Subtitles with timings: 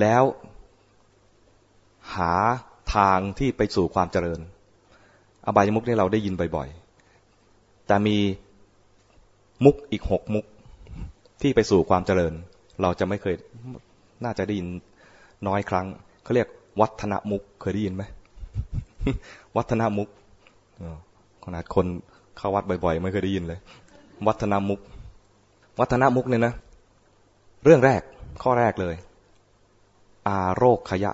[0.00, 0.22] แล้ว
[2.14, 2.32] หา
[2.94, 4.40] ทางที่ไปสู่ความเจริญ
[5.46, 8.16] อบายมุกนี่เราได้ยินบ่อยๆ แต่มี
[9.64, 10.44] มุกอีกหกมุก
[11.42, 12.32] ที่ไปสู่ความเจริญ
[12.82, 13.34] เราจะไม่เคย
[14.24, 14.68] น่าจะได้ยิน
[15.48, 15.86] น้อยครั้ง
[16.22, 16.48] เขาเรียก
[16.80, 18.02] วัฒนมุกเคยได้ยินไหม
[19.56, 20.08] วัฒนมุก
[21.44, 21.86] ขนาดคน
[22.36, 23.58] เข้าวัดบ่อยๆ ไม่เคยได้ยินเลย
[24.26, 24.80] วัฒนมุก
[25.80, 26.54] วัฒนมุกเนี่ยนะ
[27.64, 28.02] เรื่องแรก
[28.42, 28.94] ข้อแรกเลย
[30.28, 31.12] อาโรคขยะ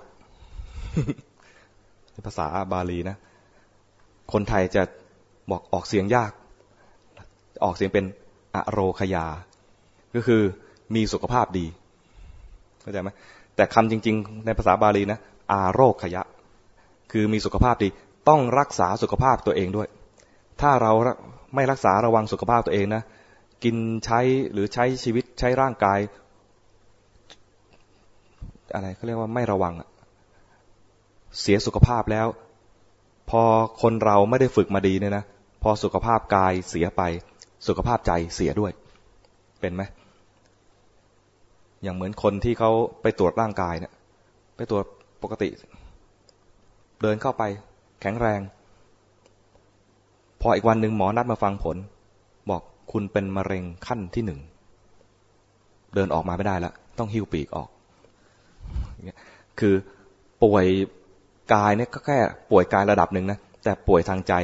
[2.26, 3.16] ภาษาบาลีนะ
[4.32, 4.82] คนไทยจะ
[5.50, 6.32] บอกออกเสียงยาก
[7.64, 8.04] ออกเสียงเป็น
[8.54, 9.26] อโรคยา
[10.14, 10.42] ก็คือ
[10.94, 11.66] มีสุขภาพดี
[12.82, 13.10] เข้าใจไหม
[13.56, 15.18] แต่คำจริง ๆ ในภาษาบาลีนะ
[15.52, 16.22] อาโรคขยะ
[17.12, 17.88] คือมีสุขภาพดี
[18.28, 19.88] ต้องรักษาสุขภาพตัวเองด้วย
[20.60, 20.92] ถ้าเรา
[21.54, 23.02] ไม่รักษาระวังสุขภาพตัวเองนะ
[23.64, 24.20] กินใช้
[24.52, 25.98] หรือใช้ชีวิตใช้ร่างกาย
[28.74, 29.74] อะไรเขาเรียกว่าไม่ระวัง
[31.40, 32.26] เสียสุขภาพแล้ว
[33.30, 33.42] พอ
[33.82, 35.24] คนเราไม่ได้ฝึกมาดีเนี่ยนะ
[35.62, 37.02] พอสุขภาพกายเสียไป
[37.66, 38.72] สุขภาพใจเสียด้วย
[39.60, 39.82] เป็นไหม
[41.82, 42.70] อย่างเหมือนคนที่เขา
[43.02, 43.92] ไปตรวจร่างกายเนี่ย
[44.56, 44.84] ไปตรวจ
[45.22, 45.48] ปกติ
[47.02, 47.42] เดินเข้าไป
[48.00, 48.40] แข็งแรง
[50.40, 51.76] พออีกวันหนึ่งหมอนัดมาฟังผล
[52.50, 54.40] บอกคุณเป็นมะเร็งขั้นที่หนึ่ง
[55.94, 57.68] เดินออกมาไม่ได้แล้วต้องหิ้วปีกออก
[59.60, 59.74] คือ
[60.44, 60.66] ป่วย
[61.54, 62.18] กายเนี่ยก็แค่
[62.50, 64.34] ป่วยกายระดับหนึ่งนะแต่ป่วยทางใจ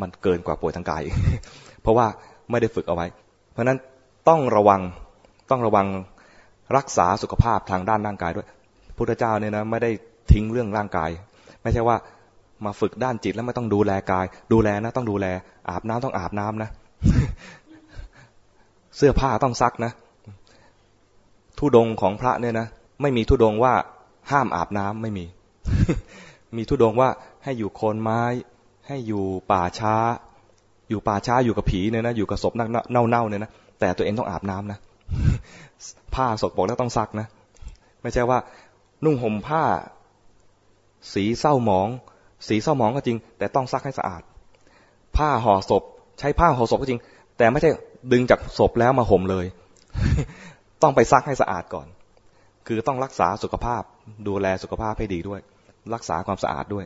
[0.00, 1.02] มันเกินกว่าป่วยทางกาย
[1.82, 2.06] เพราะว่า
[2.50, 3.06] ไม่ได้ฝึกเอาไว้
[3.52, 3.78] เพราะนั้น
[4.28, 4.80] ต้องระวัง
[5.50, 5.86] ต้องระวัง
[6.76, 8.46] รักษาสุขภาพทางด้านร่างกายด้วย
[8.96, 9.90] พุทธเจ้าเนี่ยนะไม่ได้
[10.32, 11.10] ทิ้งเรื่องร่างกาย
[11.62, 11.96] ไม่ใช่ว่า
[12.64, 15.26] มาฝึกด้านจิตแล้วไม่ต้องดูแลกาย ดูแลนะต้องดูแล
[15.68, 16.70] อาบน้ำต้องอาบน้ำนะ
[18.96, 19.92] เสื้อผ้าต้องซักนะ
[21.58, 22.66] ทุดงของพระเนี่ยนะ
[23.02, 23.74] ไม่มีทุดงว่า
[24.30, 25.24] ห้ามอาบน้ำไม่มี
[26.56, 27.08] มีทุดงว่า
[27.44, 28.22] ให้อยู่โคนไม้
[28.86, 29.94] ให้อยู่ป่าช้า
[30.88, 34.78] อยู่ป่าช้าอยู่กับผีเนี่ยนะอยู่กับศพเน่าๆเนี่ยนะแต่ตัวเองต้องอาบน้ำนะ
[36.14, 37.26] ผ้าสกปรกแล้วต้องซักนะ
[38.02, 38.38] ไม่ใช่ว่า
[39.04, 39.62] นุ่งห่มผ้า
[41.14, 41.88] สีเศร้าหมอง
[42.48, 44.22] สีเศร้าหมองก็จริง แต่ต้องซักให้สะอาด
[45.16, 45.82] ผ้าห่อศพ
[46.18, 47.00] ใช้ผ้าห่อศพก็จริง
[47.38, 47.70] แต่ไม่ใช่
[48.12, 49.46] ดึงจากศพแล้วมาห่มเลย
[50.82, 51.86] ต้องไปซักให้สะอาดก่อน
[52.66, 53.82] คือต้องรักษาสุขภาพ
[54.28, 55.40] ดูแลสุขภาพให้ดีด้วย
[55.94, 56.84] รักษาความสะอาดด้วย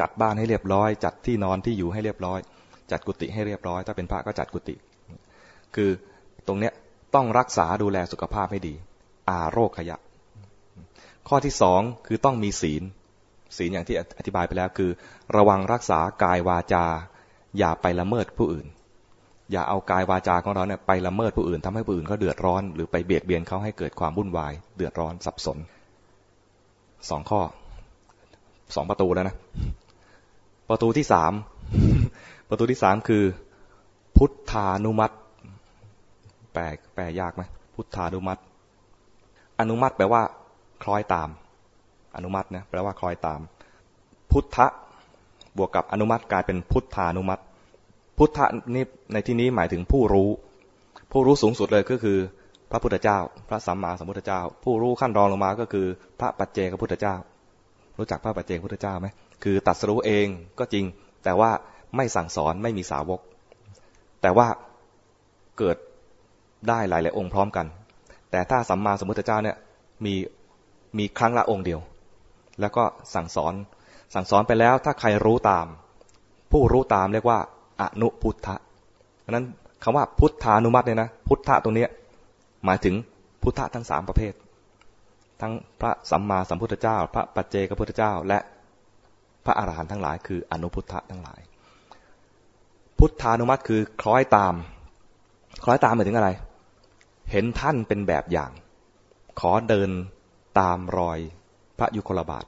[0.00, 2.40] จัดบ้านให้เรียบร้อย จัดที่นอนที่อยู่ให้เรียบร้อย
[2.90, 4.74] จัดกุฏิให้เรียบร้อย ถ้าเป็นพระก็จัดกุฏิ
[5.74, 5.90] คือ
[6.46, 6.72] ตรงเนี้ย
[7.14, 8.74] ต้องรักษาดูแลสุขภาพให้ดี
[9.28, 9.96] อาโรคขยะ
[11.28, 12.82] ข้อที่สองคือต้องมีศีล
[13.56, 14.90] ศีลอย่างที่อธิบายไปแล้วคือ
[15.36, 16.84] ระวังรักษากายวาจา
[17.58, 18.66] อย่าไปละเมิดผู้อื่น
[19.52, 25.58] อย่าเอากายวาจาของเราเนี่ยไปละเมิดผู้อื่นทำให้ผู้อื่นเขาเดือดร้อน หรือไปเบียดเบียนเขาให้เกิดความวุ่นวาย เดือดร้อนสับสน
[27.08, 27.40] สองข้อ
[28.74, 29.36] สองประตูแล้วนะ
[30.68, 31.32] ประตูที่สาม
[32.48, 33.24] ประตูที่สามคือ
[34.16, 35.14] พุทธานุมัติ
[36.52, 36.62] แปล
[36.94, 37.42] แปลยากไหม
[37.74, 38.40] พุทธานุมัติ
[39.60, 40.22] อนุมัติแปลว่า
[40.82, 41.28] คล้อยตาม
[42.16, 43.40] อนุมัตินะแปลว่าคล้อยตาม
[44.30, 44.66] พุทธะ
[45.56, 47.42] บวกกับอนุมัติกลายเป็นพุทธานุมัติ
[48.18, 50.28] พุทธะนี่ในที่นี้หมายถึงผู้รู้
[51.12, 52.18] ผู้รู้สูงสุดเลยก็คือ
[52.70, 53.18] พระพุทธเจ้า
[53.48, 55.86] พระสัมมาสัมพุทธเจ้า ผู้รู้ขั้นรองลงมาก็คือ
[56.20, 57.16] พระปัจเจกพุทธเจ้า
[57.98, 59.06] รู้จักพระปัจเจกพุทธเจ้าไหม
[59.44, 60.26] คือตัดสู้เอง
[60.58, 60.84] ก็จริง
[61.24, 61.50] แต่ว่า
[61.96, 63.20] ไม่สั่งสอนไม่มีสาวก
[64.22, 64.46] แต่ว่า
[65.58, 65.76] เกิด
[66.68, 67.66] ได้หลายหลายองค์พร้อมกัน
[68.30, 69.56] แต่ถ้าสัมมาสัมพุทธเจ้าเนี่ย
[70.04, 70.14] มี
[70.98, 71.80] มีครั้งละองค์เดียว
[72.60, 72.84] แล้วก็
[73.14, 73.54] สั่งสอน
[74.14, 75.66] สั่งสอนไปแล้วถ้าใครรู้ตาม
[76.52, 77.40] ผู้รู้ตามเรียกว่า
[77.80, 78.56] อนุพุทธะ
[79.20, 79.46] เพราะนั้น
[79.82, 81.86] คำว่าพุทธานุมัติเนี่ยนะพุทธะตรงนี้
[82.64, 82.94] หมายถึง
[83.42, 84.32] พุทธะทั้งสามประเภท
[85.40, 88.38] ทั้งพระสัมมาสัมพุทธเจ้า พระปัจเจกพุทธเจ้า และ
[89.44, 91.40] พระอาหารหันต์ทั้งหลาย คืออนุพุทธะทั้งหลาย
[92.98, 94.54] พุทธานุมัติคือคล้อยตาม
[95.64, 96.30] คล้อยตามหมายถึงอะไร
[97.30, 98.50] เห็นท่านเป็นแบบอย่าง
[99.40, 99.90] ขอเดิน
[100.60, 101.18] ตามรอย
[101.78, 102.44] พระยุคลบาท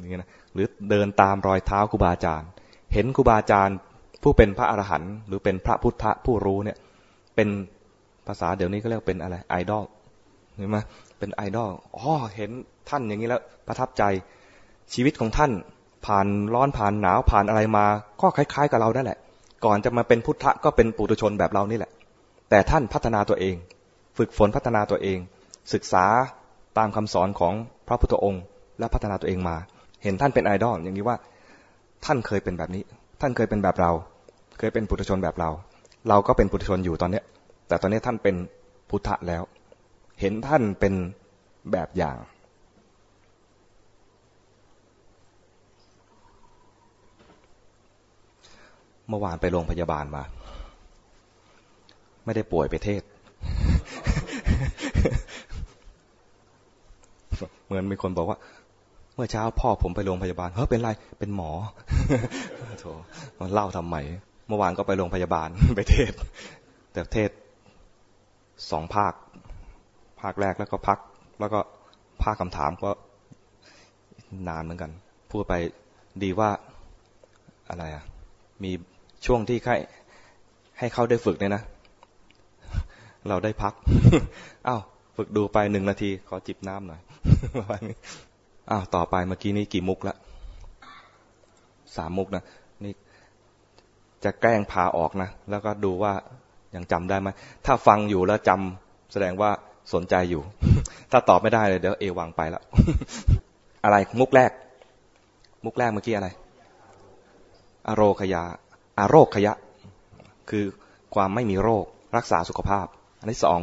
[0.00, 2.48] นี่นะหรือเดินตามรอยเท้าครูบาอาจารย์
[2.92, 3.76] เห็นครูบาอาจารย์
[4.22, 6.78] ผู้เป็นพระอรหันต์หรือเป็นพระพุทธผู้รู้เนี่ย
[7.36, 7.48] เป็น
[8.26, 9.84] ภาษาเดี๋ยวนี้ก็เรียกเป็นอะไรไอดอล
[10.56, 10.78] เห็นไหม
[11.18, 12.50] เป็นไอดอลอ๋อเห็น
[12.88, 14.02] ท่านอย่างนี้แล้วประทับใจ
[14.94, 15.50] ชีวิตของท่าน
[16.06, 17.86] ผ่านร้อนผ่านหนาวผ่านอะไรมา
[18.20, 19.18] ก็คล้าย ๆ กับเราได้แหละ
[19.64, 21.90] ก่อนจะมาเป็นพุทธก็เป็นปุถุชนแบบเรานี่แหละ
[22.50, 23.56] แต่ท่านพัฒนาตัวเอง
[24.18, 25.18] ฝึกฝนพัฒนาตัวเอง
[25.72, 26.04] ศึกษา
[26.78, 27.54] ตามคำสอนของ
[27.88, 28.42] พระพุทธองค์
[28.78, 29.56] และพัฒนาตัวเองมา
[30.02, 31.16] เห็นท่านเป็นไอดอลอย่างนี้ว่า
[32.04, 32.82] ท่านเคยเป็นแบบนี้
[33.20, 33.92] ท่านเคยเป็นแบบเรา
[34.62, 35.50] เคยเป็นปุถุชนแบบเรา
[36.08, 37.24] เราก็เป็นปุถุชนอยู่ตอนเนี้ย
[37.68, 38.36] แต่ตอนนี้ท่านเป็น
[38.88, 39.42] พุทธะแล้ว
[40.20, 40.94] เห็นท่านเป็น
[41.72, 42.16] แบบอย่าง
[49.08, 50.22] เมื่อวานไปโรงพยาบาลมา
[52.24, 53.02] ไม่ได้ป่วยไปเทศ
[57.64, 58.38] เหมือนมีคนบอกว่า
[59.14, 61.50] เมื่อเช้าพ่อผมไปโรงพยาบาลเฮ้ยเป็นไร เป็นหมอ
[62.80, 62.84] โถ
[63.38, 63.98] มันเล่าทำไม
[64.50, 66.12] เมื่อวานก็ไปโรงพยาบาลไปเทศ
[66.92, 67.30] แต่เทศ
[68.70, 69.12] สองภาค
[70.20, 70.98] ภาคแรกแล้วก็พัก
[71.40, 71.60] แล้วก็
[72.22, 72.90] ภาคคำถามก็
[74.48, 74.90] นานเหมือนกัน
[75.30, 75.54] พูดไป
[76.22, 76.50] ดีว่า
[77.68, 78.04] อะไรอะ
[78.62, 78.70] มี
[79.26, 79.72] ช่วงที่ใคร
[80.78, 81.62] ให้เขาได้ฝึกเนี่ยนะ
[83.28, 83.74] เราได้พัก
[84.68, 84.82] อ้าว
[85.16, 87.00] ฝึกดูไปหนึ่งนาที ขอจิบน้ำหน่อย
[88.70, 90.16] อ้าวต่อไปเมื่อกี้นี้กี่มุกละ
[91.96, 92.44] สามมุกนะ
[94.24, 96.12] จะแกล้งพาออกนะ แล้วก็ดูว่า
[96.74, 97.28] ยังจำได้ไหม
[97.66, 99.50] ถ้าฟังอยู่แล้วจำแสดงว่า
[99.94, 100.42] สนใจอยู่
[101.10, 102.62] ถ้าตอบไม่ได้เลยเดี๋ยวเอวังไปแล้ว
[103.84, 104.50] อะไรมุกแรก
[105.64, 106.28] มุกแรกเมื่อกี้อะไร
[107.88, 108.42] อโรคยา
[108.98, 109.54] อาโรคขยะ
[110.50, 110.64] คือ
[111.14, 111.84] ความไม่มีโรค
[112.16, 112.86] รักษาสุขภาพ
[113.20, 113.60] อันที่สอง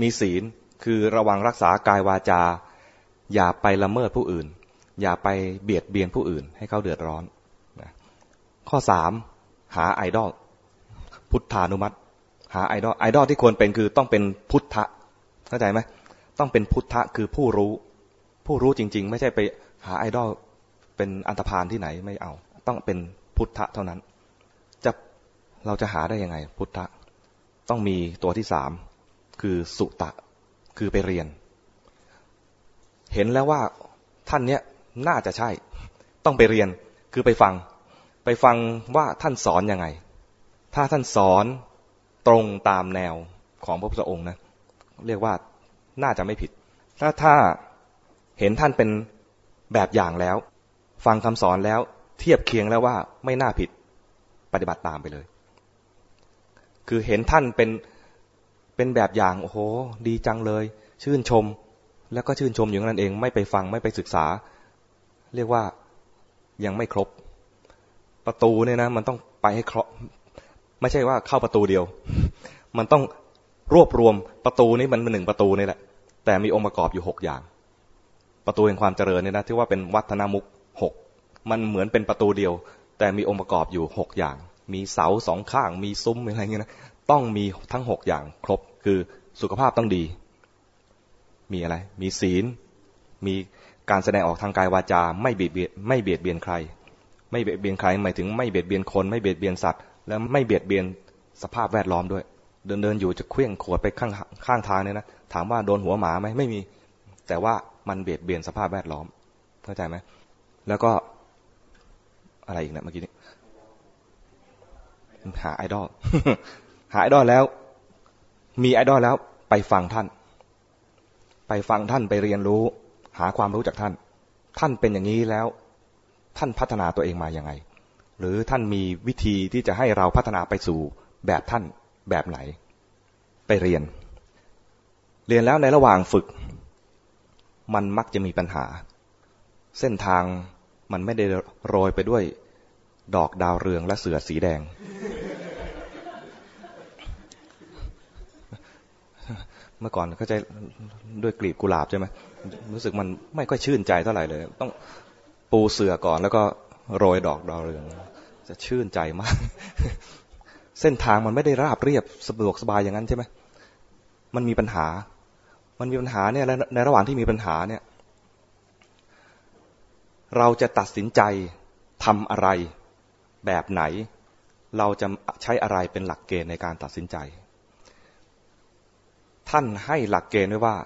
[0.00, 0.42] มีศีล
[0.84, 2.42] คือระวังรักษากายวาจา
[3.34, 4.46] อย่าไปละเมิดผู้อื่น
[5.02, 5.28] อย่าไป
[5.64, 7.24] เบียดเบียนผู้อื่น ให้เขาเดือดร้อน
[8.68, 9.12] ข้อสาม
[9.76, 10.30] หาไอดอล
[11.30, 11.96] พุทธานุมัติ
[12.54, 14.84] หาไอดอลไอดอลที่ควรเป็นคือต้องเป็นพุทธะ
[15.48, 15.80] เข้าใจไหม
[16.38, 17.72] ต้องเป็นพุทธะคือผู้รู้
[18.46, 19.40] ผู้รู้จริง ๆ ไม่ใช่ไป
[19.86, 20.28] หาไอดอล
[20.96, 22.32] เป็นอันธพาลที่ไหนไม่เอา
[22.66, 22.98] ต้องเป็น
[23.36, 23.98] พุทธะเท่านั้น
[24.84, 24.90] จะ
[25.66, 26.84] เราจะหาได้ยังไง พุทธะ
[27.68, 28.70] ต้องมีตัวที่สาม
[29.40, 30.10] คือสุตะ
[30.78, 31.26] คือไปเรียน
[33.14, 33.60] เห็นแล้วว่า
[34.30, 34.60] ท่านเนี้ย
[35.08, 35.50] น่าจะใช่
[36.24, 36.68] ต้องไปเรียน
[37.12, 37.52] คือไปฟัง
[38.24, 38.56] ไปฟัง
[38.96, 39.86] ว่าท่านสอนยังไง
[40.74, 41.44] ถ้าท่านสอน
[42.26, 43.14] ตรงตามแนว
[43.64, 44.36] ของพระพุทธองค์นะ
[45.06, 45.34] เรียกว่า
[46.02, 46.50] น่าจะไม่ผิด
[47.00, 47.34] ถ้าถ้า
[48.40, 48.88] เห็นท่านเป็น
[49.74, 50.36] แบบอย่างแล้ว
[51.06, 51.80] ฟังคำสอนแล้ว
[52.20, 53.70] เทียบเคียงแล้วว่าไม่น่าผิด
[54.52, 55.24] ปฏิบัติตามไปเลย
[56.88, 57.70] คือเห็นท่านเป็น
[58.76, 59.58] เป็นแบบอย่างโอ้โห
[60.06, 60.64] ดีจังเลย
[61.02, 61.44] ชื่นชม
[62.12, 64.24] แล้วก็ชื่นชมอย่างนั้นเอง ไม่ไปฟังไม่ไปศึกษา
[65.34, 65.62] เรียกว่า
[66.64, 67.08] ยังไม่ครบ
[68.26, 69.86] ประตูเนี่ยนะ มันต้องไปให้ครบ
[70.80, 71.84] ไม่ใช่ว่าเข้าประตูเดียว
[72.78, 73.02] มันต้อง
[73.74, 74.14] รวบรวม
[74.44, 75.78] ประตูนี้มันเป็นหนึ่งประตูนี่แหละ
[76.24, 77.40] แต่มีองค์ประกอบอยู่หกอย่าง
[78.46, 80.44] ประตูแห่งความเจริญเนี่ยนะที่ว่าเป็นวัฒนมุก
[80.82, 80.92] หก
[81.50, 82.52] มันเหมือนเป็นประตูเดียว
[82.98, 84.36] แต่มีองค์ประกอบอยู่หกอย่าง
[84.72, 86.72] มีเสาสองข้าง มีซุ้มอะไรเงี้ยนะ
[87.10, 88.98] ต้องมีทั้งหกอย่างครบคือ
[89.40, 90.02] สุขภาพต้องดี
[91.52, 92.44] มีอะไร มีศีล
[93.26, 93.34] มี
[93.90, 96.54] การแสดงออกทางกายวาจา ไม่เบียดเบียนไม่เบียดเบียนใคร
[97.32, 100.84] ไม่เบียดเบียนใครหมายถึงไม่เบียดเบียนคนไม่เบียดเบียนสัตว์ และไม่เบียดเบียน
[101.42, 102.24] สภาพแวดล้อมด้วย
[102.66, 104.12] เดินเดินอยู่จะเคลื่องขวดไปข้าง
[104.46, 106.60] ข้างทางเนี่ยนะถามว่าโดนหัวหมาไหมไม่มี
[107.28, 107.54] แต่ว่า
[107.88, 109.06] มันเบียดเบียนสภาพแวดล้อม
[109.64, 109.96] เข้าใจไหม
[110.68, 110.90] แล้วก็
[112.46, 113.12] อะไรอีกนะเมื่อกี้นี้
[115.42, 115.86] หาไอดอล
[116.94, 117.44] หาไอดอลแล้ว
[118.64, 119.14] มีไอดอลแล้ว
[119.50, 120.06] ไปฟังท่าน
[121.48, 122.62] ไปฟังท่านไปเรียนรู้
[123.18, 123.92] หาความรู้จากท่าน
[124.58, 125.46] ท่านเป็นอย่างนี้แล้ว
[126.38, 127.52] ท่านพัฒนาตัวเองมาอย่างไง
[128.18, 130.80] หรือท่านมีวิธีที่จะให้เราพัฒนาไปสู่
[131.26, 131.62] แบบท่าน
[132.10, 132.38] แบบไหน
[133.46, 133.82] ไปเรียน
[135.28, 136.26] เรียนแล้วในระหว่างฝึก
[137.74, 138.64] มันมักจะมีปัญหา
[139.80, 140.22] เส้นทาง
[140.92, 141.24] มันไม่ได้
[141.68, 142.22] โรยไปด้วย
[143.16, 144.60] ดอกดาวเรืองและเสือสีแดง
[149.80, 150.36] เมื่อก่อนก็จะ
[151.22, 152.06] ด้วยกลีบกุหลาบใช่ไหม
[152.74, 154.70] รู้สึกมันไม่ค่อยชื่นใจเท่าไหร่เลย ต้อง
[155.52, 156.42] ปูเสือก่อนแล้วก็
[156.98, 157.84] โรยดอกดาวเรือง
[158.48, 159.36] จะชื่นใจมาก
[160.80, 163.22] เส้นทางมันไม่ได้ราบเรียบสะดวกสบายอย่างนั้นใช่ไหม
[164.34, 164.86] มันมีปัญหา
[165.80, 167.82] มันมีปัญหาเนี่ยในระหว่างที่มีปัญหาเนี่ย
[170.36, 171.20] เราจะตัดสินใจ
[172.04, 172.48] ทำอะไร
[173.46, 173.82] แบบไหน
[174.78, 175.06] เราจะ
[175.42, 177.16] ใช้อะไรเป็นหลักเกณฑ์ในการตัดสินใจ
[179.50, 180.76] ท่านให้หลักเกณฑ์ไว้ว่า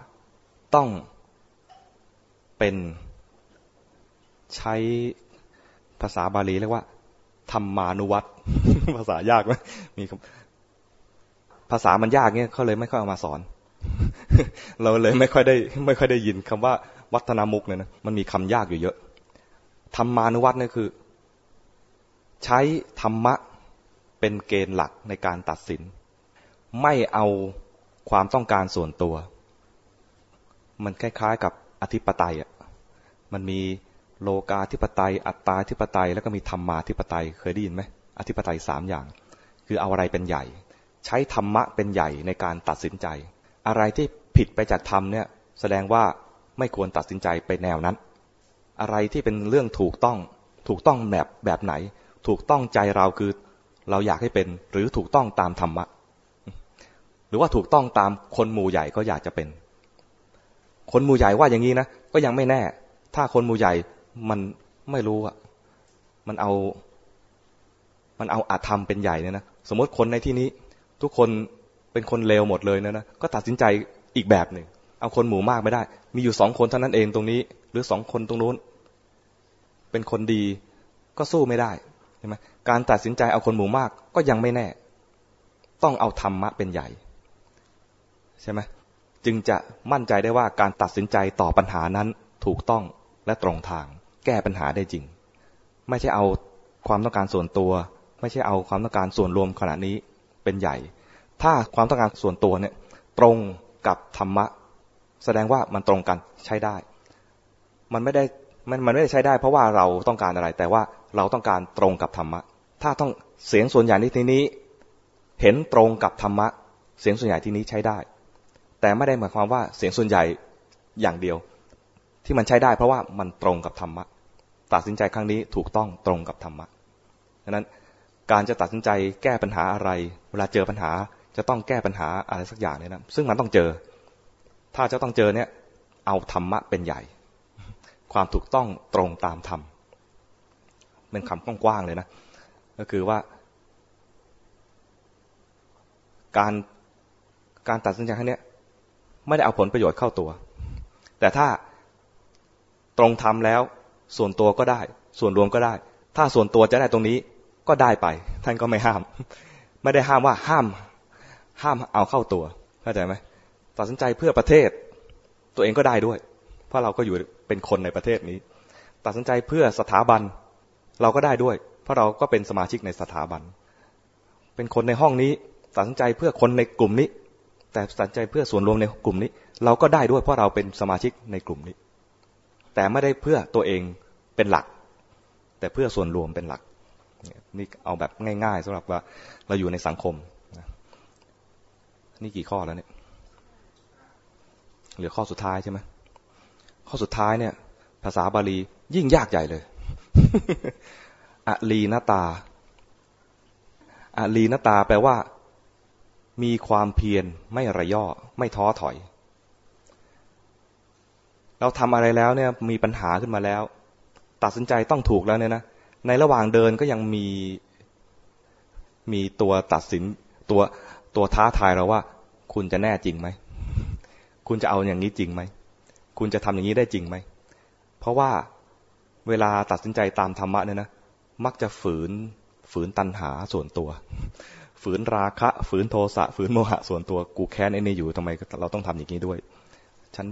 [0.75, 0.89] ต้อง
[2.59, 2.77] เป็น
[4.55, 4.75] ใช้
[6.00, 6.85] ภาษาบาลีเรียกว่า
[7.53, 8.25] ธรรมานุวัต
[8.97, 9.53] ภาษายากไหม
[9.99, 10.05] มี
[11.71, 13.41] ภาษามันยากเนี่ยเขาเลยไม่ค่อยเอามาสอน
[14.83, 16.73] เราเลยไม่ค่อยได้ ไม่ค่อยได้ยินคำว่า
[17.15, 18.97] วัฒนามุกเนี่ยนะมันมีคำยากอยู่เยอะ
[19.97, 20.88] ธรรมานุวัตเนี่ยคือ
[22.45, 22.61] ใช้
[23.00, 23.35] ธรรมะ
[24.21, 25.81] เป็นเกณฑ์หลักในการตัดสิน
[26.83, 27.26] ไม่เอา
[28.11, 29.15] ความต้องการส่วนตัว
[30.85, 32.50] มันคล้ายๆกับอธิปไตยอะ
[33.33, 33.61] มันมี
[34.23, 37.83] โลกาธิปไตย อัตตาธิปไตย แล้วก็มีธรรมาธิปไตย เคยได้ยินไหม
[38.19, 39.07] อธิปไตยสามอย่าง
[39.67, 40.45] คือเอาอะไรเป็นใหญ่
[41.07, 43.07] ใช้ธรรมะเป็นใหญ่ในการตัดสินใจ
[43.69, 44.07] อะไรที่
[44.37, 45.27] ผิดไปจากธรรมเนี่ย
[45.61, 46.03] แสดงว่า
[46.59, 47.97] ไม่ควรตัดสินใจไปแนวนั้น
[48.81, 50.19] อะไรที่เป็นเรื่องถูกต้อง
[50.69, 51.75] ถูกต้องแบบแบบไหน
[52.27, 53.31] ถูกต้องใจเราคือ
[53.91, 55.85] เราอยากให้เป็นหรือถูกต้องตามธรรมะ
[57.29, 59.49] หรือว่าถูกต้องตามคนหมู่ใหญ่ก็อยากจะเป็น
[60.93, 62.61] คนหมู่ใหญ่ว่าอย่างนี้นะก็ยังไม่แน่
[63.15, 63.73] ถ้าคนหมู่ใหญ่
[64.31, 64.41] มัน
[64.91, 65.35] ไม่รู้อะ
[66.29, 66.53] มันเอา
[68.21, 70.49] มันเอาอาธรรมเป็นใหญ่เนี่ยนะสมมติคนในที่นี้
[71.03, 71.29] ทุกคน
[71.93, 73.65] เป็นคนเลวหมดเลยนะนะก็ตัดสินใจ
[74.17, 74.67] อีกแบบหนึ่ง
[75.01, 75.83] เอาคนหมู่มากไม่ได้
[76.15, 78.55] มีอยู่สองคนเท่านั้นเองตรงนี้ หรือสองคนตรงนู้น
[79.91, 80.43] เป็นคนดี
[81.19, 81.71] ก็สู้ไม่ได้
[82.19, 82.35] ใช่ไหม
[82.69, 84.67] การตัดสินใจเอาคนหมู่มากก็ยังไม่แน่
[85.83, 86.89] ต้องเอาธรรมะเป็นใหญ่
[88.43, 88.61] ใช่ไหม
[89.25, 89.57] จึงจะ
[89.93, 92.09] มั่นใจได้ว่าการตัดสินใจต่อปัญหานั้น
[92.45, 92.83] ถูกต้อง
[93.27, 93.87] และตรงทาง
[94.26, 95.04] แก้ปัญหาได้จริง
[95.88, 96.25] ไม่ใช่เอา
[96.88, 97.73] ความต้องการส่วนตัว
[98.21, 99.95] ไม่ใช่เอาความต้องการส่วนรวมขณะนี้
[100.45, 100.76] เป็นใหญ่
[101.42, 102.75] ถ้าความต้องการส่วนตัวเนี่ย
[103.18, 103.37] ตรง
[103.87, 104.45] กับธรรมะ
[105.25, 106.76] แสดงว่ามันตรงกันใช้ได้
[107.92, 108.25] มันไม่ได้
[108.71, 110.83] มันมันไม่ได้ใช้ได้ เพราะว่าเราต้องการอะไร แต่ว่า
[111.16, 112.40] เราต้องการตรงกับธรรมะ
[112.83, 113.11] ถ้าต้อง
[113.49, 114.42] เสียงส่วนใหญ่ในที่นี้
[115.42, 116.47] เห็นตรงกับธรรมะ
[117.00, 117.99] เสียงส่วนใหญ่ที่นี้ใช้ได้
[118.80, 120.23] แต่ไม่ได้หมายความว่าเสียงส่วนใหญ่
[121.00, 121.37] อย่างเดียว
[122.25, 124.04] ที่มันใช้ได้ เพราะว่ามันตรงกับธรรมะ
[124.73, 126.67] ตัดสินใจครั้งนี้ถูกต้องตรงกับธรรมะ
[127.45, 127.67] ดังนั้น
[128.31, 128.91] การจะตัดสินใจ
[129.23, 129.91] แก้ปัญหาอะไร
[130.31, 130.91] เวลาเจอปัญหา
[131.37, 133.69] จะต้องแก้ปัญหาอะไรสักอย่างเนี่ยนะซึ่งมันต้องเจอ
[134.77, 135.49] ถ้าจะต้องเจอเนี่ย
[136.07, 137.01] เอาธรรมะเป็นใหญ่
[138.13, 139.61] ความถูกต้องตรงตามธรรม
[141.11, 142.07] เป็นคำกว้างๆเลยนะ
[142.79, 143.19] ก็คือว่า
[146.39, 146.53] การ
[147.69, 148.39] การตัดสินใจครั้งนี้
[149.27, 150.31] ไม่ได้เอาผลประโยชน์เข้าตัว
[151.21, 151.47] แต่ถ้า
[152.99, 153.61] ตรงทำแล้ว
[154.17, 154.81] ส่วนตัวก็ได้
[155.21, 155.75] ส่วนรวมก็ได้
[156.17, 157.17] ถ้าส่วนตัวจะได้ตรงนี้
[157.69, 158.07] ก็ได้ไป
[158.45, 159.01] ท่านก็ไม่ห้าม
[159.83, 160.67] ไม่ได้ห้ามว่าห้าม
[161.63, 162.45] ห้ามเอาเข้าตัว
[162.83, 163.15] เข้าใจไหม
[163.79, 164.69] ตัดสินใจเพื่อประเทศ
[165.57, 166.19] ตัวเองก็ได้ด้วย
[166.69, 167.15] เพราะเราก็อยู่
[167.49, 168.39] เป็นคนในประเทศนี้
[169.05, 170.21] ตัดสินใจเพื่อสถาบัน
[171.03, 173.43] เราก็ได้ด้วย เพราะเราก็เป็นสมาชิกในสถาบัน
[174.57, 175.33] เป็นคนในห้องนี้
[175.77, 177.09] ตัดสินใจเพื่อคนในกลุ่มนี้
[177.73, 179.31] แต่ตัดสินใจเพื่อส่วนรวมในกลุ่มนี้
[179.65, 181.75] เราก็ได้ด้วยเพราะเราเป็นสมาชิกในกลุ่มนี้
[182.76, 183.83] แต่ไม่ได้เพื่อตัวเอง
[184.37, 184.66] เป็นหลัก
[185.59, 186.61] แต่เพื่อส่วนรวมเป็นหลัก
[187.59, 188.11] นี่เอาแบบ
[188.45, 189.00] ง่ายๆสำหรับว่า
[189.49, 190.14] เราอยู่ในสังคม
[192.23, 192.88] นี่กี่ข้อแล้วเนี่ย
[194.97, 195.78] เหลือข้อสุดท้ายใช่ไหม
[196.88, 197.52] ข้อสุดท้ายเนี่ย
[198.04, 198.59] ภาษาบาลี
[198.95, 199.62] ยิ่งยากใหญ่เลย
[201.49, 202.25] อลีนตา
[204.18, 205.16] อลีนตาแปลว่า
[206.42, 208.04] มีความเพียรไม่ระย่อ
[208.38, 208.97] ไม่ท้อถอย
[211.61, 213.63] เราทำอะไรแล้วเนี่ยมีปัญหาขึ้นมาแล้ว
[214.45, 215.63] ตัดสินใจต้องถูกแล้วเนี่ยนะ
[216.07, 217.27] ในระหว่างเดินก็ยังมี
[219.13, 220.03] มีตัวตัดสิน
[220.51, 220.61] ตัว
[221.17, 222.01] ตัวท้าทายเราว่า
[222.55, 223.29] คุณจะแน่จริงไหม
[224.49, 225.41] คุณจะเอาอย่างนี้จริงไหม
[226.19, 227.17] คุณจะทำอย่างนี้ได้จริงไหม
[228.01, 228.31] เพราะว่า
[229.29, 230.89] เวลาตัดสินใจตามธรรมะเนี่ยนะ
[231.45, 232.11] มักจะฝืน
[232.73, 233.89] ฝืนตัณหาส่วนตัว
[234.83, 239.39] ฝืนราคะ ฝืนโทสะฝืนโมหะส่วนตัว กูแค้นไอ้นี่อยู่ทำไมเราต้องทำอย่างนี้ด้วย
[240.17, 240.27] ฉัน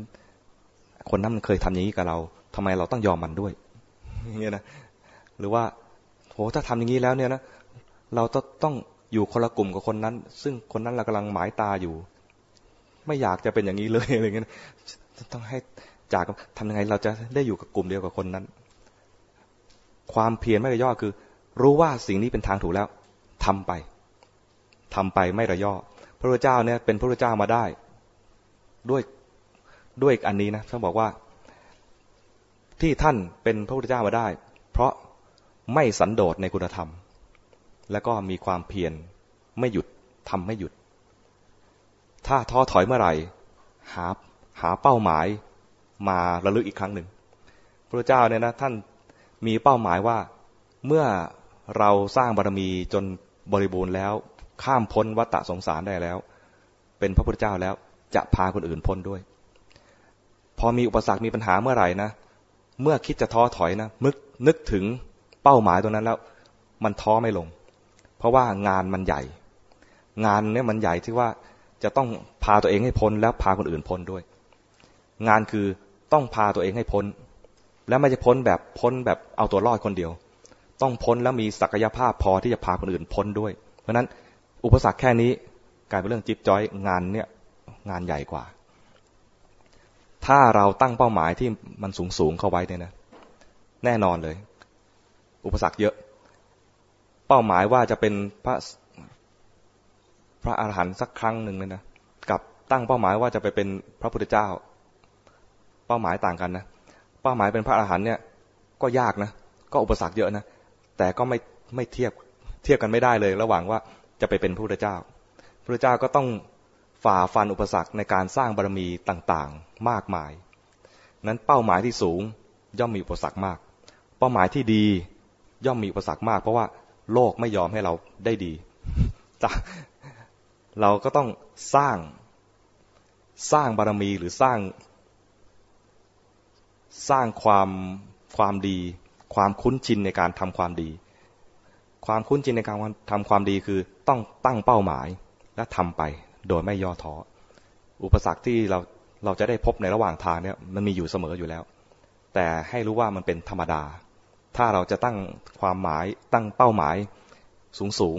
[1.10, 2.18] คนนั้นมันเคยทำอย่างนี้กับเรา
[2.54, 3.52] ทำไมเราต้องยอมมันด้วย
[4.28, 4.64] อย่างเงี้ยนะ
[5.38, 5.64] หรือว่า
[6.32, 7.40] โหถ้าทำอย่างนี้แล้วเนี่ยนะ
[8.14, 8.22] เรา
[8.64, 8.74] ต้อง
[9.12, 11.94] อยู่คนละกลุ่มกับคนนั้น ซึ่งคนนั้นเรากำลังหมายตาอยู่
[13.06, 14.46] ไม่อยากจะเป็นอย่างนี้เลยอะไรเงี้ย
[15.32, 15.58] ต้องให้
[16.12, 16.24] จาก
[16.58, 18.44] ทำยังไงเราจะได้อยู่กับกลุ่มเดียวกับคนนั้น
[20.14, 21.12] ความเพียรไม่ระย่อคือ
[21.62, 22.86] รู้ว่าสิ่งนี้เป็นทางถูกแล้ว
[23.44, 23.72] ทำไป
[24.94, 25.74] ทำไปไม่ระย่อ
[26.18, 27.64] พระพุทธเจ้าเนี่ยเป็นพระพุทธเจ้ามาได้
[28.90, 29.02] ด้วย
[30.02, 31.08] ด้วยอันนี้นะท่านบอกว่า
[32.80, 34.26] ที่ท่านเป็นพระพุทธเจ้ามาได้
[34.72, 34.92] เพราะ
[35.74, 36.88] ไม่สันโดษในคุณธรรม
[37.92, 38.92] แล้วก็มีความเพียร
[39.58, 39.86] ไม่หยุด
[40.30, 40.72] ทำไม่หยุด
[42.26, 43.12] ถ้าท้อถอยเมื่อไหร่
[43.92, 44.06] หา
[44.60, 45.26] หาเป้าหมาย
[46.08, 47.06] มาระลึกอีกครั้งหนึ่ง
[47.88, 48.74] พระเจ้าเนี่ยนะท่าน
[49.46, 50.18] มีเป้าหมายว่า
[50.86, 51.04] เมื่อ
[51.78, 53.04] เราสร้างบารมีจน
[53.52, 54.12] บริบูรณ์แล้ว
[54.62, 56.18] ข้ามพ้นวัฏสงสารได้แล้ว
[56.98, 57.74] เป็นพระพุทธเจ้าแล้ว
[58.14, 59.20] จะพาคนอื่นพ้นด้วย
[60.64, 62.10] อมีอุปสรรคมีปัญหาเมื่อไหร่นะ
[62.82, 64.16] เมื่อคิดจะท้อถอยนะมึก
[64.46, 64.84] นึกถึง
[65.42, 66.18] เป้าหมายตรงนั้นแล้ว
[66.84, 67.46] มันท้อไม่ลง
[68.18, 69.22] เพราะว่างานมันใหญ่
[70.24, 71.28] งานเนี่ยมันใหญ่ที่ว่า
[71.82, 72.08] จะต้อง
[72.44, 74.22] พาตัวเองให้พ้นแล้วพาคนอื่นพ้นด้วย
[75.28, 75.66] งานคือ
[76.12, 77.04] ต้องพาตัวเองให้พ้น
[77.88, 80.10] แล้วไม่จะพ้นแบบพ้นแบบเอาตัวรอดคนเดียว
[80.82, 84.06] ต้องพ้นแล้วมีศักยภาพพอที่จะพาคนอื่นพ้นด้วย เพราะนั้น
[84.64, 85.30] อุปสรรคแค่นี้
[85.90, 87.26] กลายเป็นเรื่องจิ๊บจ้อยงานเนี่ย
[87.90, 88.44] งานใหญ่กว่า
[90.26, 91.48] ถ้าเราตั้งเป้าหมายที่
[91.82, 92.92] มันสูงสูงเข้าไว้เนี่ยนะ
[93.84, 94.36] แน่นอนเลย
[95.46, 95.94] อุปสรรคเยอะ
[97.28, 98.14] เป้าหมายว่าจะเป็น
[98.44, 98.54] พระ
[100.42, 101.82] พระอาหารหันต์สักครั้งหนึ่งเลยนะ
[102.30, 102.40] กับ
[102.70, 103.68] ตั้งเป้าหมายว่าจะไปเป็น
[104.00, 104.46] พระพุทธเจ้า
[105.86, 106.64] เป้าหมายต่างกันนะ
[107.22, 108.18] เป้าหมายเป็นพระอรหันต์เนี่ย
[108.82, 109.30] ก็ยากนะ
[109.72, 110.44] ก็อุปสรรคเยอะนะ
[110.98, 111.38] แต่ก็ไม่
[111.76, 112.12] ไม่เทียบ
[112.64, 113.78] เทียบกันไม่ได้เลย ระหว่างว่า
[114.20, 114.94] จะไปเป็นพระพุทธเจ้า
[115.64, 116.26] พระเจ้าก็ต้อง
[117.04, 120.32] ฝ่าฟันอุปสรรคในการสร้างบารมีต่างๆ มากมาย
[121.26, 122.20] นั้นเป้าหมายที่สูง
[122.78, 123.58] ย่อมมีอุปสรรคมาก
[124.18, 124.84] เป้าหมายที่ดี
[125.66, 126.66] ย่อมมีอุปสรรคมาก เพราะว่า
[127.12, 127.92] โลกไม่ยอมให้เรา
[128.24, 128.52] ได้ดี
[130.80, 131.28] เราก็ต้อง
[131.74, 131.96] สร้าง
[133.52, 134.58] สร้างบารมีหรือสร้าง
[137.10, 137.68] สร้างความ
[138.36, 138.78] ความดี
[139.34, 140.90] ความคุ้นชินในการทำความดี
[142.06, 142.76] ความคุ้นชินในการ
[143.10, 145.06] ทำความดีคือต้องตั้งเป้าหมาย
[145.56, 146.02] และทำไป
[146.48, 147.14] โดยไม่ย่อท้อ
[148.04, 148.78] อุปสรรคที่เรา
[149.24, 151.62] เราจะได้พบในระหว่างทางเนี่ยมันมีอยู่เสมออยู่แล้ว
[152.34, 153.82] แต่ให้รู้ว่ามันเป็นธรรมดา
[154.56, 155.16] ถ้าเราจะตั้ง
[155.60, 156.96] ความหมายตั้งเป้าหมาย
[157.78, 158.18] สูงสูง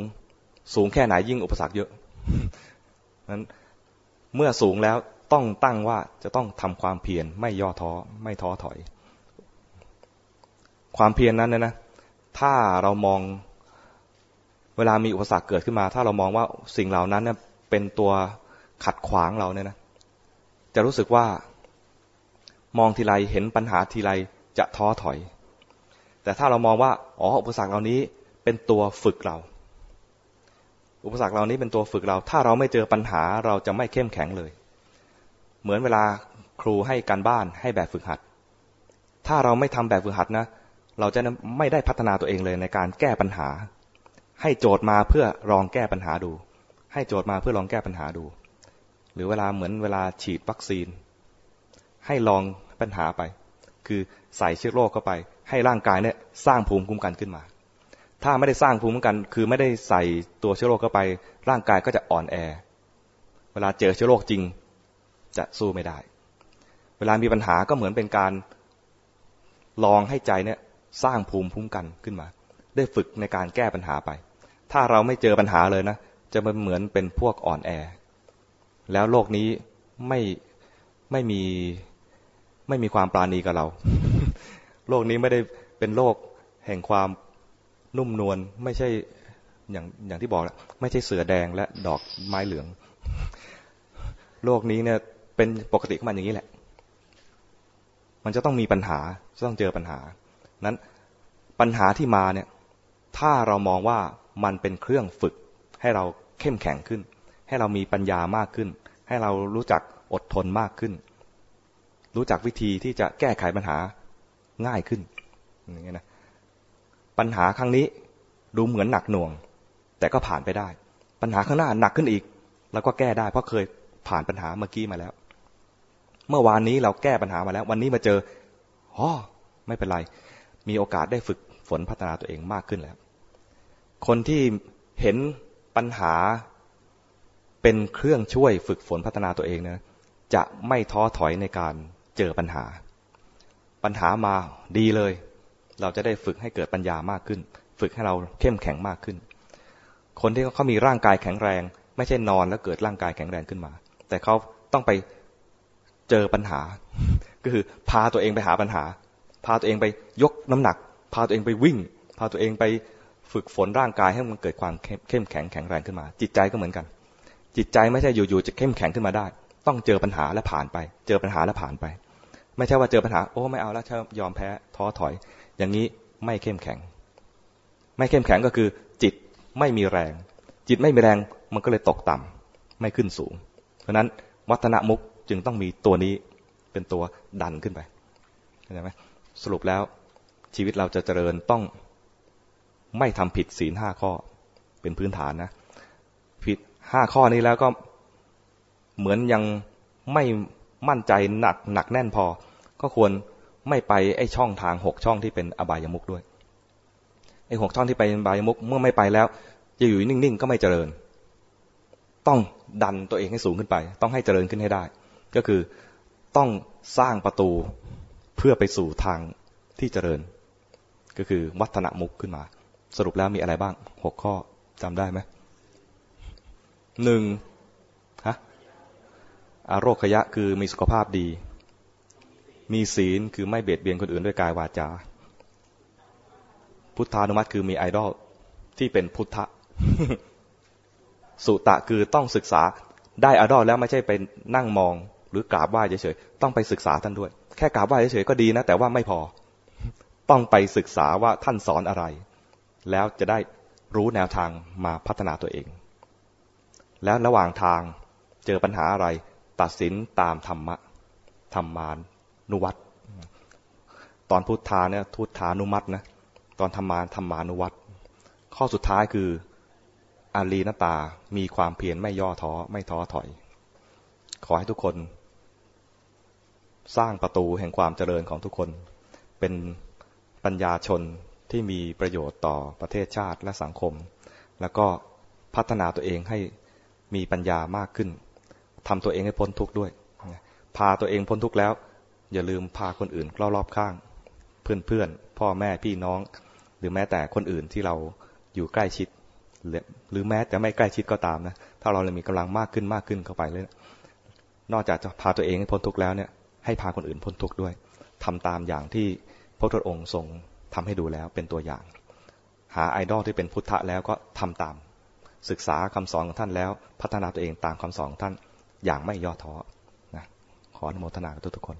[0.75, 1.89] สูงแค่ไหนยิ่งอุปสรรคเยอะ
[3.31, 3.43] นั้น
[4.35, 4.97] เมื่อสูงแล้ว
[5.33, 7.91] ต้องตั้งว่าจะต้องทำความเพียรไม่ย่อท้อ
[8.23, 8.77] ไม่ท้อถอย
[10.97, 11.73] ความเพียรนนั้นเนี่ยนะ
[12.39, 12.53] ถ้า
[12.83, 13.21] เรามอง
[14.77, 16.45] เวลามีอุปสรรคเกิดขึ้นมา ถ้าเรามองว่า
[16.77, 17.37] สิ่งเหล่านั้นเนี่ย
[17.75, 18.13] เป็นตัว
[18.85, 19.77] ขัดขวางเราเนี่ยนะ
[20.75, 21.25] จะรู้สึกว่า
[22.77, 24.11] มองทีไรเห็นปัญหาทีไร
[24.57, 25.17] จะท้อถอย
[26.23, 26.91] แต่ถ้าเรามองว่า
[27.21, 27.99] อ๋ออุปสรรคเหล่านี้
[28.43, 29.37] เป็นตัวฝึกเรา
[31.05, 34.51] อุปสรรคเหล่านี้เป็นตัวฝึกเรา ถ้าเราไม่เจอปัญหาเราจะไม่เข้มแข็งเลย
[35.63, 36.03] เหมือนเวลา
[36.61, 38.19] ครูให้การบ้านให้แบบฝึกหัด
[39.27, 40.45] ถ้าเราไม่ทำแบบฝึกหัดนะ
[40.99, 41.19] เราจะ
[41.57, 43.47] ไม่ได้พัฒนาตัวเองเลยในการแก้ปัญหา
[44.41, 46.31] ให้โจทย์มาเพื่อลองแก้ปัญหาดู
[46.95, 48.25] ให้โจทย์มาเพื่อลองแก้ปัญหาดู
[49.13, 50.87] หรือเวลาเหมือนเวลาฉีดวัคซีน
[52.05, 52.43] ให้ลอง
[52.81, 53.21] ปัญหาไป
[53.87, 54.01] คือ
[54.37, 55.11] ใส่เชื้อโรคเข้าไป
[55.49, 57.43] ให้ร่างกายเนี่ยสร้างภูมิคุ้มกันขึ้นมา
[58.23, 60.01] ถ้าไม่ได้สร้างภูมิคุ้มกัน คือไม่ได้ใส่
[60.43, 60.99] ตัวเชื้อโรคเข้าไป
[61.49, 62.35] ร่างกายก็จะอ่อนแอ
[63.53, 64.41] เวลาเจอเชื้อโรคจริง
[65.37, 65.97] จะสู้ไม่ได้
[66.99, 68.31] เวลามีปัญหาก็เหมือนเป็นการ
[69.85, 70.59] ลองให้ใจเนี่ย
[71.03, 72.27] สร้างภูมิคุ้มกันขึ้นมา
[72.75, 74.09] ได้ฝึกในการแก้ปัญหาไป
[74.71, 75.97] ถ้าเราไม่เจอปัญหาเลยนะ
[76.33, 77.71] จะมันเหมือนเป็นพวกอ่อนแอ
[78.93, 79.47] แล้วโลกนี้
[80.07, 80.19] ไม่
[81.11, 81.41] ไม่มี
[82.69, 83.65] ไม่มีความปราณีกับเรา
[84.89, 85.39] โลกนี้ไม่ได้
[85.79, 86.15] เป็นโลก
[86.67, 87.09] แห่งความ
[87.97, 88.87] นุ่มนวลไม่ใช่
[89.71, 92.65] อย่างอย่างที่บอกแล้วไม่ใช่เสือแดงและดอกไม้เหลือง
[94.45, 94.97] โลกนี้เนี่ย
[95.35, 96.47] เป็นปกติของมันอย่างนี้แหละ
[98.25, 98.99] มันจะต้องมีปัญหา
[99.37, 99.99] จะต้องเจอปัญหา
[100.65, 100.75] นั้น
[101.59, 102.47] ปัญหาที่มาเนี่ย
[103.17, 103.99] ถ้าเรามองว่า
[104.43, 105.33] มันเป็นเครื่องฝึก
[105.85, 106.05] ให้เรา
[106.39, 107.01] เข้มแข็งขึ้น
[107.47, 108.69] ให้เรามีปัญญามากขึ้น
[109.07, 109.81] ให้เรารู้จัก
[110.13, 110.93] อดทนมากขึ้น
[112.15, 113.77] รู้จักวิธีที่จะแก้ไขปัญหา
[114.67, 115.01] ง่ายขึ้น
[115.73, 116.05] อย่างเงี้ยนะ
[117.19, 117.85] ปัญหาครั้งนี้
[118.57, 119.31] ดูเหมือนหนักหน่วง
[119.99, 120.67] แต่ก็ผ่านไปได้
[121.21, 122.23] ปัญหาข้างหน้าหนักขึ้นอีก
[122.73, 123.63] แล้วก็แก้ได้เพราะเคย
[124.07, 125.11] ผ่านปัญหาเมื่อกี้มาแล้ว
[126.29, 128.17] เมื่อวานนี้เราแก้ปัญหามาแล้ว วันนี้มาเจอ
[128.97, 129.09] อ๋อ
[129.67, 129.97] ไม่เป็นไร
[130.67, 132.95] มีโอกาสได้ฝึกฝนพัฒนาตัวเองมากขึ้นแล้ว
[134.07, 134.41] คนที่
[135.01, 135.17] เห็น
[135.77, 136.13] ปัญหา
[137.61, 139.79] เป็นเครื่องช่วยฝึกฝนพัฒนาตัวเองนะ
[140.33, 141.73] จะไม่ท้อถอยในการ
[142.17, 142.63] เจอปัญหา
[143.83, 144.35] ปัญหามา
[144.77, 145.11] ดีเลย
[145.81, 147.39] เราจะได้ฝึกให้เกิดปัญญามากขึ้น
[147.79, 149.17] ฝึกให้เราเข้มแข็งมากขึ้น
[150.21, 151.61] คนที่เขามีร่างกายแข็งแรง
[151.97, 153.71] ไม่ใช่นอนแล้วเกิดร่างกายแข็งแรงขึ้นมา
[154.09, 154.33] แต่เขา
[154.73, 154.91] ต้องไป
[156.09, 156.61] เจอปัญหา
[157.43, 158.83] ก็คือพาตัวเองไปหาปัญหา
[159.45, 159.85] พาตัวเองไป
[160.23, 160.75] ยกน้ำหนัก
[161.13, 161.77] พาตัวเองไปวิ่ง
[162.17, 162.63] พาตัวเองไป
[163.35, 164.73] ฝึกฝนร่างกายให้มันเกิดความ
[165.09, 166.85] เข้มแข็งแข็งแรงขึ้นมา จิตใจก็เหมือนกัน
[167.57, 169.25] จิตใจไม่ใช่อยู่ๆจะเข้มแข็งขึ้นมาได้
[169.67, 171.85] ต้องเจอปัญหาและผ่านไป เจอปัญหาและผ่านไป
[172.57, 173.83] ไม่ใช่ว่าเจอปัญหาโอ้ไม่เอาแล้ว
[174.19, 175.13] ยอมแพ้ท้อถอย
[175.57, 175.85] อย่างนี้
[176.25, 176.77] ไม่เข้มแข็ง
[177.97, 178.67] ไม่เข้มแข็งก็คือ
[179.03, 179.13] จิต
[179.59, 180.13] ไม่มีแรง
[180.69, 181.17] จิตไม่มีแรง
[181.53, 183.33] มันก็เลยตกต่ำไม่ขึ้นสูง
[183.81, 184.07] เพราะนั้น
[184.49, 186.13] วัฒนมุกจึงต้องมีตัวนี้
[186.71, 187.03] เป็นตัว
[187.41, 187.79] ดันขึ้นไป
[188.63, 188.89] เข้าใจไหม
[189.43, 189.81] สรุปแล้ว
[190.55, 191.63] ชีวิตเราจะเจริญต้อง
[192.99, 194.11] ไม่ทำผิดศีลห้าข้อ
[194.81, 195.49] เป็นพื้นฐานนะ
[196.45, 196.57] ผิด
[196.91, 197.67] ห้าข้อนี้แล้วก็
[198.99, 199.43] เหมือนยัง
[200.13, 200.23] ไม่
[200.89, 202.25] มั่นใจหนักหนักแน่นพอ
[202.81, 203.11] ก็ควร
[203.69, 206.21] ไม่ไปไอ้ช่องทางหกช่องที่เป็นอบายมุกด้วย
[207.47, 209.27] ไอ้หกช่องที่ไปอบายมุกเมื่อไม่ไปแล้ว
[209.79, 210.87] จะอยู่นิ่งๆก็ไม่เจริญ
[212.27, 212.39] ต้อง
[212.83, 214.83] ดันตัวเองให้สูงขึ้นไป ต้องให้เจริญขึ้นให้ได้
[215.35, 215.59] ก็คือ
[216.37, 216.49] ต้อง
[216.97, 217.49] สร้างประตู
[218.37, 219.19] เพื่อไปสู่ทาง
[219.79, 220.19] ที่เจริญ
[221.17, 222.43] ก็คือวัฒนมุกขึ้นมา
[222.97, 224.33] สรุปแล้วมีอะไรบ้างหกข้อ
[224.81, 225.19] จำได้ไหม
[227.03, 227.23] หนึ่ง
[228.27, 228.35] ฮะ
[229.71, 231.27] อารคยะคือมีสุขภาพดี
[232.73, 234.87] มีศีลคือไม่เบียดเบียนคนอื่นด้วยกายวาจา
[236.95, 238.09] พุทธานุมัติคือมีไอดอล
[238.77, 239.45] ที่เป็นพุทธะ
[241.45, 242.61] สุตะคือต้องศึกษา
[243.23, 244.11] ได้ไอดอลแล้วไม่ใช่ไป
[244.55, 244.93] นั่งมอง
[245.31, 249.19] หรือกราบไหว้เฉยๆต้องไปศึกษาท่านด้วย แค่กราบไหว้เฉยๆก็ดีนะ แต่ว่าไม่พอ
[250.29, 252.03] ต้องไปศึกษาว่าท่านสอนอะไร
[252.91, 253.37] แล้วจะได้
[253.95, 254.49] รู้แนวทาง
[254.85, 255.67] มาพัฒนาตัวเอง
[257.03, 257.81] แล้วระหว่างทาง
[258.45, 259.07] เจอปัญหาอะไร
[259.61, 260.75] ตัดสินตามธรรมะ
[261.55, 261.89] ธรรมา
[262.51, 262.75] นุวัต
[264.31, 266.03] ตอนพุทธาเนี่ยทุตธานุมัตนะ
[266.59, 267.73] ตอนธรรมานธรรมานุวัต
[268.55, 269.29] ข้อสุดท้ายคือ
[270.35, 270.95] อารีนตา
[271.37, 273.27] มีความเพียรไม่ย่อท้อไม่ท้อถอย
[274.45, 274.95] ขอให้ทุกคน
[276.97, 278.69] สร้างประตูแห่งความเจริญของทุกคน
[279.39, 279.53] เป็น
[280.43, 281.01] ปัญญาชน
[281.51, 283.93] ที่มีประโยชน์ต่อประเทศชาติและสังคม
[284.61, 284.85] แล้วก็
[285.55, 286.39] พัฒนาตัวเองให้
[287.15, 288.09] มีปัญญามากขึ้น
[288.87, 289.91] ทำตัวเองให้พ้นทุกข์ด้วย
[290.77, 291.71] พาตัวเองพ้นทุกข์แล้ว
[292.33, 293.93] อย่าลืมพาคนอื่นรอบๆข้าง
[294.63, 296.19] เพื่อนๆ พ่อแม่พี่น้อง
[296.79, 297.95] หรือแม้แต่คนอื่นที่เรา
[298.55, 299.07] อยู่ใกล้ชิด
[300.11, 303.63] หรือแม้แต่ไม่ใกล้ชิดก็ตามนะ ถ้าเราเลยมีกำลังมากขึ้นมากขึ้นเข้าไปเลย
[304.73, 306.29] นอกจากจะพาตัวเองให้พ้นทุกข์แล้วเนี่ย
[306.65, 307.73] ให้พาคนอื่นพ้นทุกข์ด้วย
[308.23, 309.07] ทำตามอย่างที่
[309.57, 310.25] พระพุทธองค์ทรง
[310.73, 311.83] ทำให้ดูแล้วเป็นตัวอย่าง
[312.75, 314.75] หาไอดอลที่เป็นพุทธะแล้วก็ทำตาม
[315.49, 316.69] ศึกษาคำสอนของท่านแล้ว
[317.01, 318.33] พัฒนาตัวเองตามคำสอนของท่าน
[318.85, 319.53] อย่างไม่ย่อท้อ
[320.15, 320.25] นะ
[320.75, 321.77] ขออนุโมทนาทุกทุกคน